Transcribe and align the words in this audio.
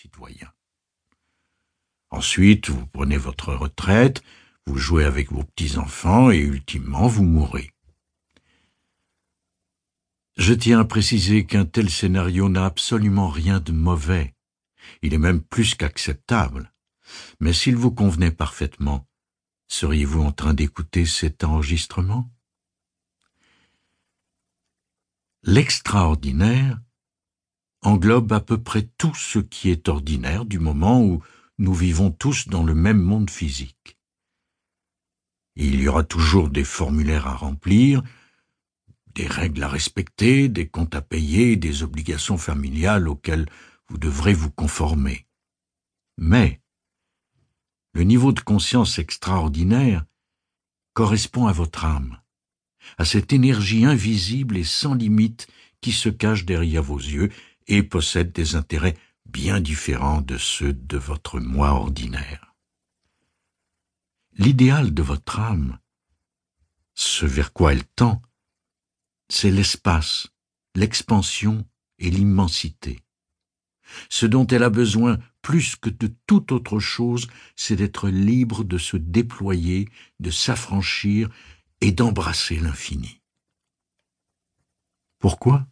citoyen. 0.00 0.52
Ensuite, 2.10 2.70
vous 2.70 2.86
prenez 2.86 3.16
votre 3.16 3.52
retraite, 3.52 4.22
vous 4.64 4.78
jouez 4.78 5.04
avec 5.04 5.32
vos 5.32 5.42
petits-enfants 5.42 6.30
et 6.30 6.38
ultimement 6.38 7.08
vous 7.08 7.24
mourrez. 7.24 7.72
Je 10.36 10.54
tiens 10.54 10.78
à 10.78 10.84
préciser 10.84 11.46
qu'un 11.46 11.64
tel 11.64 11.90
scénario 11.90 12.48
n'a 12.48 12.64
absolument 12.64 13.28
rien 13.28 13.58
de 13.58 13.72
mauvais. 13.72 14.36
Il 15.02 15.14
est 15.14 15.18
même 15.18 15.42
plus 15.42 15.74
qu'acceptable. 15.74 16.72
Mais 17.40 17.52
s'il 17.52 17.74
vous 17.74 17.90
convenait 17.90 18.30
parfaitement, 18.30 19.04
seriez-vous 19.66 20.22
en 20.22 20.30
train 20.30 20.54
d'écouter 20.54 21.06
cet 21.06 21.42
enregistrement? 21.42 22.30
L'extraordinaire 25.42 26.78
englobe 27.82 28.32
à 28.32 28.40
peu 28.40 28.60
près 28.60 28.88
tout 28.98 29.14
ce 29.14 29.38
qui 29.38 29.70
est 29.70 29.88
ordinaire 29.88 30.44
du 30.44 30.58
moment 30.58 31.02
où 31.02 31.22
nous 31.58 31.74
vivons 31.74 32.10
tous 32.10 32.48
dans 32.48 32.62
le 32.62 32.74
même 32.74 33.00
monde 33.00 33.30
physique. 33.30 33.98
Il 35.56 35.80
y 35.80 35.88
aura 35.88 36.04
toujours 36.04 36.50
des 36.50 36.64
formulaires 36.64 37.26
à 37.26 37.34
remplir, 37.34 38.02
des 39.14 39.26
règles 39.26 39.64
à 39.64 39.68
respecter, 39.68 40.48
des 40.48 40.68
comptes 40.68 40.94
à 40.94 41.02
payer, 41.02 41.56
des 41.56 41.82
obligations 41.82 42.38
familiales 42.38 43.08
auxquelles 43.08 43.46
vous 43.88 43.98
devrez 43.98 44.34
vous 44.34 44.50
conformer. 44.50 45.26
Mais 46.16 46.60
le 47.94 48.04
niveau 48.04 48.32
de 48.32 48.40
conscience 48.40 48.98
extraordinaire 48.98 50.04
correspond 50.92 51.46
à 51.46 51.52
votre 51.52 51.84
âme, 51.84 52.20
à 52.96 53.04
cette 53.04 53.32
énergie 53.32 53.84
invisible 53.84 54.56
et 54.56 54.64
sans 54.64 54.94
limite 54.94 55.48
qui 55.80 55.92
se 55.92 56.08
cache 56.08 56.44
derrière 56.44 56.82
vos 56.82 56.98
yeux 56.98 57.30
et 57.68 57.82
possède 57.82 58.32
des 58.32 58.56
intérêts 58.56 58.96
bien 59.26 59.60
différents 59.60 60.20
de 60.20 60.38
ceux 60.38 60.72
de 60.72 60.96
votre 60.96 61.38
moi 61.38 61.70
ordinaire. 61.70 62.54
L'idéal 64.32 64.94
de 64.94 65.02
votre 65.02 65.38
âme, 65.38 65.78
ce 66.94 67.26
vers 67.26 67.52
quoi 67.52 67.72
elle 67.72 67.84
tend, 67.84 68.22
c'est 69.28 69.50
l'espace, 69.50 70.28
l'expansion 70.74 71.66
et 71.98 72.10
l'immensité. 72.10 73.00
Ce 74.08 74.26
dont 74.26 74.46
elle 74.46 74.62
a 74.62 74.70
besoin 74.70 75.18
plus 75.42 75.76
que 75.76 75.90
de 75.90 76.14
toute 76.26 76.52
autre 76.52 76.78
chose, 76.78 77.26
c'est 77.56 77.76
d'être 77.76 78.08
libre 78.08 78.64
de 78.64 78.78
se 78.78 78.96
déployer, 78.96 79.88
de 80.20 80.30
s'affranchir 80.30 81.28
et 81.80 81.92
d'embrasser 81.92 82.56
l'infini. 82.56 83.20
Pourquoi? 85.18 85.66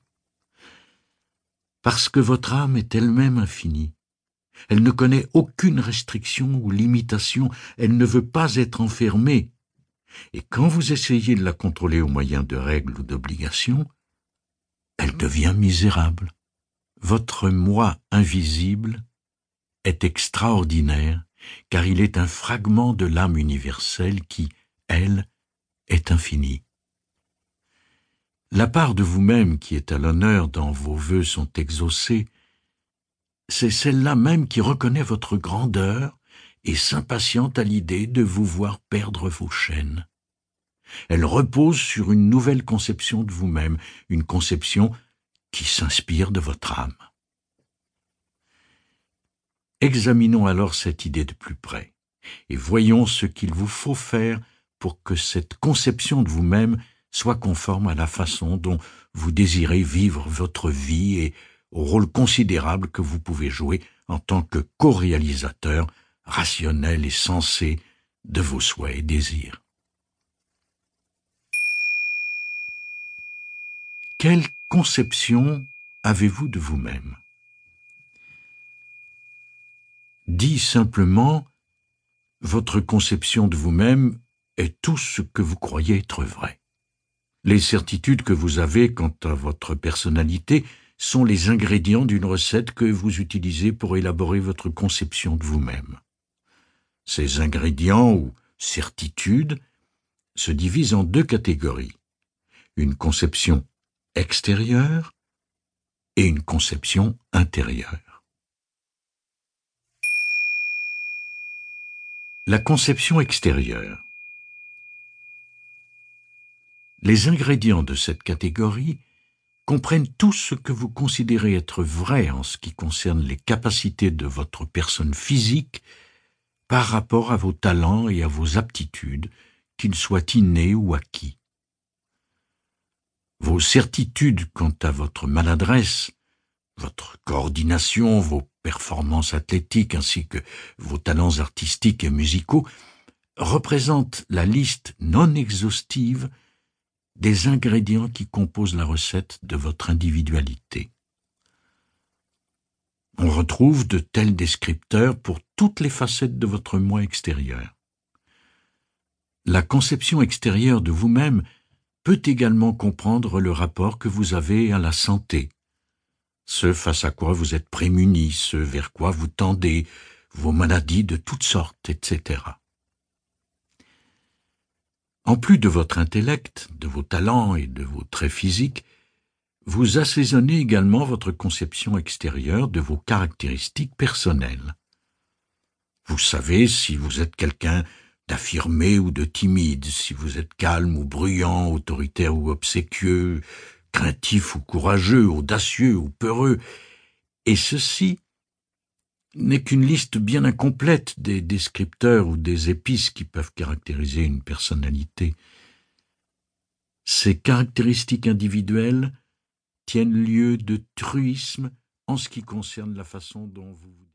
Parce 1.87 2.09
que 2.09 2.19
votre 2.19 2.53
âme 2.53 2.77
est 2.77 2.97
elle-même 2.97 3.39
infinie. 3.39 3.93
Elle 4.69 4.83
ne 4.83 4.91
connaît 4.91 5.29
aucune 5.35 5.79
restriction 5.79 6.53
ou 6.61 6.73
limitation, 6.73 7.49
elle 7.79 7.97
ne 7.97 8.05
veut 8.05 8.27
pas 8.27 8.57
être 8.57 8.81
enfermée. 8.81 9.53
Et 10.33 10.43
quand 10.43 10.67
vous 10.67 10.93
essayez 10.93 11.37
de 11.37 11.45
la 11.45 11.53
contrôler 11.53 12.01
au 12.01 12.09
moyen 12.09 12.43
de 12.43 12.57
règles 12.57 12.99
ou 12.99 13.05
d'obligations, 13.05 13.87
elle 14.99 15.17
devient 15.17 15.55
misérable. 15.57 16.33
Votre 17.03 17.51
moi 17.51 18.01
invisible 18.11 19.05
est 19.85 20.03
extraordinaire, 20.03 21.25
car 21.71 21.87
il 21.87 22.01
est 22.01 22.19
un 22.19 22.27
fragment 22.27 22.95
de 22.95 23.07
l'âme 23.07 23.37
universelle 23.37 24.23
qui, 24.27 24.49
elle, 24.89 25.29
est 25.87 26.11
infinie. 26.11 26.66
La 28.53 28.69
part 28.69 28.95
de 28.95 29.03
vous-même 29.03 29.59
qui 29.59 29.75
est 29.75 29.91
à 29.91 29.99
l'honneur 29.99 30.49
dans 30.49 30.71
vos 30.71 30.95
vœux 30.95 31.25
sont 31.25 31.51
exaucés, 31.55 32.27
c'est 33.49 33.71
celle-là 33.71 34.15
même 34.15 34.47
qui 34.47 34.61
reconnaît 34.61 35.03
votre 35.03 35.37
grandeur 35.37 36.19
et 36.65 36.77
s'impatiente 36.77 37.59
à 37.59 37.65
l'idée 37.65 38.07
de 38.07 38.23
vous 38.23 38.45
voir 38.45 38.79
perdre 38.81 39.29
vos 39.29 39.51
chaînes. 39.51 40.07
Elle 41.09 41.25
repose 41.25 41.79
sur 41.79 42.13
une 42.13 42.31
nouvelle 42.31 42.65
conception 42.65 43.25
de 43.25 43.33
vous-même, 43.33 43.79
une 44.09 44.23
conception 44.23 44.93
qui 45.51 45.65
s'inspire 45.65 46.31
de 46.31 46.41
votre 46.41 46.79
âme. 46.79 46.97
Examinons 49.81 50.47
alors 50.47 50.75
cette 50.75 51.05
idée 51.05 51.25
de 51.25 51.35
plus 51.35 51.57
près, 51.57 51.95
et 52.49 52.57
voyons 52.57 53.07
ce 53.07 53.27
qu'il 53.27 53.53
vous 53.53 53.67
faut 53.67 53.95
faire 53.95 54.41
pour 54.79 55.03
que 55.03 55.17
cette 55.17 55.55
conception 55.55 56.23
de 56.23 56.29
vous-même 56.29 56.81
soit 57.11 57.37
conforme 57.37 57.89
à 57.89 57.95
la 57.95 58.07
façon 58.07 58.57
dont 58.57 58.79
vous 59.15 59.33
désirez 59.33 59.83
vivre 59.83 60.29
votre 60.29 60.71
vie 60.71 61.19
et 61.19 61.35
au 61.71 61.83
rôle 61.83 62.07
considérable 62.07 62.89
que 62.89 63.03
vous 63.03 63.21
pouvez 63.21 63.51
jouer 63.51 63.83
en 64.09 64.19
tant 64.19 64.43
que 64.43 64.59
co-réalisateur 64.77 65.87
rationnel 66.25 67.05
et 67.05 67.11
sensé 67.11 67.79
de 68.25 68.41
vos 68.41 68.61
souhaits 68.61 68.99
et 68.99 69.03
désirs. 69.03 69.63
Quelle 74.19 74.47
conception 74.69 75.67
avez-vous 76.03 76.49
de 76.49 76.59
vous-même? 76.59 77.17
Dit 80.27 80.59
simplement, 80.59 81.47
votre 82.41 82.81
conception 82.81 83.47
de 83.47 83.57
vous-même 83.57 84.19
est 84.57 84.81
tout 84.81 84.97
ce 84.97 85.23
que 85.23 85.43
vous 85.43 85.57
croyez 85.57 85.99
être 85.99 86.25
vrai. 86.25 86.61
Les 87.47 87.61
certitudes 87.61 88.23
que 88.23 88.33
vous 88.33 88.59
avez 88.59 88.93
quant 88.93 89.15
à 89.23 89.33
votre 89.33 89.77
personnalité 89.77 90.65
sont 90.99 91.25
les 91.25 91.49
ingrédients 91.49 92.05
d'une 92.05 92.25
recette 92.25 92.73
que 92.73 92.85
vous 92.85 93.21
utilisez 93.21 93.73
pour 93.73 93.97
élaborer 93.97 94.41
votre 94.41 94.69
conception 94.69 95.37
de 95.37 95.45
vous-même. 95.45 96.01
Ces 97.05 97.41
ingrédients 97.41 98.13
ou 98.13 98.35
certitudes 98.59 99.61
se 100.35 100.51
divisent 100.51 100.95
en 100.95 101.05
deux 101.05 101.23
catégories. 101.23 101.93
Une 102.77 102.97
conception 102.97 103.65
extérieure 104.17 105.13
et 106.17 106.27
une 106.27 106.43
conception 106.43 107.17
intérieure. 107.33 108.25
La 112.49 112.59
conception 112.59 113.21
extérieure. 113.21 114.06
Les 117.07 117.29
ingrédients 117.29 117.85
de 117.85 117.95
cette 117.95 118.25
catégorie 118.25 118.99
comprennent 119.65 120.09
tout 120.19 120.33
ce 120.33 120.57
que 120.57 120.73
vous 120.73 120.89
considérez 120.89 121.55
être 121.55 121.85
vrai 121.85 122.31
en 122.31 122.43
ce 122.43 122.59
qui 122.59 122.73
concerne 122.73 123.23
les 123.23 123.37
capacités 123.37 124.11
de 124.11 124.27
votre 124.27 124.65
personne 124.65 125.15
physique 125.15 125.85
par 126.67 126.85
rapport 126.85 127.31
à 127.31 127.37
vos 127.37 127.53
talents 127.53 128.09
et 128.09 128.25
à 128.25 128.27
vos 128.27 128.59
aptitudes, 128.59 129.31
qu'ils 129.77 129.95
soient 129.95 130.35
innés 130.35 130.75
ou 130.75 130.95
acquis. 130.95 131.39
Vos 133.39 133.61
certitudes 133.61 134.51
quant 134.53 134.75
à 134.83 134.91
votre 134.91 135.29
maladresse, 135.29 136.11
votre 136.77 137.19
coordination, 137.23 138.19
vos 138.19 138.51
performances 138.65 139.33
athlétiques 139.33 139.95
ainsi 139.95 140.27
que 140.27 140.39
vos 140.77 140.99
talents 140.99 141.39
artistiques 141.39 142.03
et 142.03 142.11
musicaux 142.11 142.67
représentent 143.37 144.25
la 144.29 144.45
liste 144.45 144.97
non 144.99 145.37
exhaustive 145.37 146.31
des 147.19 147.49
ingrédients 147.49 148.09
qui 148.09 148.27
composent 148.27 148.75
la 148.75 148.85
recette 148.85 149.39
de 149.43 149.57
votre 149.57 149.91
individualité. 149.91 150.91
On 153.19 153.31
retrouve 153.31 153.87
de 153.87 153.99
tels 153.99 154.37
descripteurs 154.37 155.19
pour 155.19 155.41
toutes 155.57 155.81
les 155.81 155.91
facettes 155.91 156.39
de 156.39 156.47
votre 156.47 156.79
moi 156.79 157.03
extérieur. 157.03 157.75
La 159.47 159.63
conception 159.63 160.21
extérieure 160.21 160.83
de 160.83 160.91
vous-même 160.91 161.43
peut 162.05 162.21
également 162.25 162.73
comprendre 162.73 163.41
le 163.41 163.51
rapport 163.51 163.99
que 163.99 164.09
vous 164.09 164.35
avez 164.35 164.73
à 164.73 164.79
la 164.79 164.93
santé, 164.93 165.49
ce 166.45 166.73
face 166.73 167.05
à 167.05 167.11
quoi 167.11 167.33
vous 167.33 167.55
êtes 167.55 167.69
prémuni, 167.69 168.33
ce 168.33 168.57
vers 168.57 168.93
quoi 168.93 169.11
vous 169.11 169.29
tendez, 169.29 169.87
vos 170.33 170.53
maladies 170.53 171.05
de 171.05 171.17
toutes 171.17 171.43
sortes, 171.43 171.89
etc. 171.89 172.43
En 175.27 175.37
plus 175.37 175.59
de 175.59 175.69
votre 175.69 175.99
intellect, 175.99 176.69
de 176.79 176.87
vos 176.87 177.03
talents 177.03 177.57
et 177.57 177.67
de 177.67 177.83
vos 177.83 178.05
traits 178.05 178.31
physiques, 178.31 178.85
vous 179.67 179.99
assaisonnez 179.99 180.59
également 180.59 181.05
votre 181.05 181.33
conception 181.33 181.99
extérieure 181.99 182.69
de 182.69 182.79
vos 182.79 182.97
caractéristiques 182.97 183.97
personnelles. 183.97 184.77
Vous 186.07 186.19
savez 186.19 186.69
si 186.69 186.95
vous 186.95 187.21
êtes 187.21 187.35
quelqu'un 187.35 187.83
d'affirmé 188.29 189.01
ou 189.01 189.11
de 189.11 189.25
timide, 189.25 189.85
si 189.85 190.15
vous 190.15 190.39
êtes 190.39 190.55
calme 190.55 190.97
ou 190.97 191.05
bruyant, 191.05 191.73
autoritaire 191.73 192.37
ou 192.37 192.49
obséquieux, 192.49 193.41
craintif 193.91 194.55
ou 194.55 194.61
courageux, 194.61 195.29
audacieux 195.29 195.97
ou 195.97 196.09
peureux, 196.09 196.61
et 197.47 197.57
ceci 197.57 198.21
n'est 199.37 199.63
qu'une 199.63 199.85
liste 199.85 200.19
bien 200.19 200.45
incomplète 200.45 201.19
des 201.21 201.43
descripteurs 201.43 202.27
ou 202.27 202.37
des 202.37 202.71
épices 202.71 203.11
qui 203.11 203.25
peuvent 203.25 203.53
caractériser 203.55 204.25
une 204.25 204.43
personnalité. 204.43 205.35
Ces 207.05 207.39
caractéristiques 207.39 208.27
individuelles 208.27 209.13
tiennent 209.85 210.13
lieu 210.13 210.57
de 210.57 210.83
truisme 210.97 211.71
en 212.07 212.17
ce 212.17 212.29
qui 212.29 212.43
concerne 212.43 212.95
la 212.97 213.05
façon 213.05 213.47
dont 213.47 213.73
vous 213.73 213.97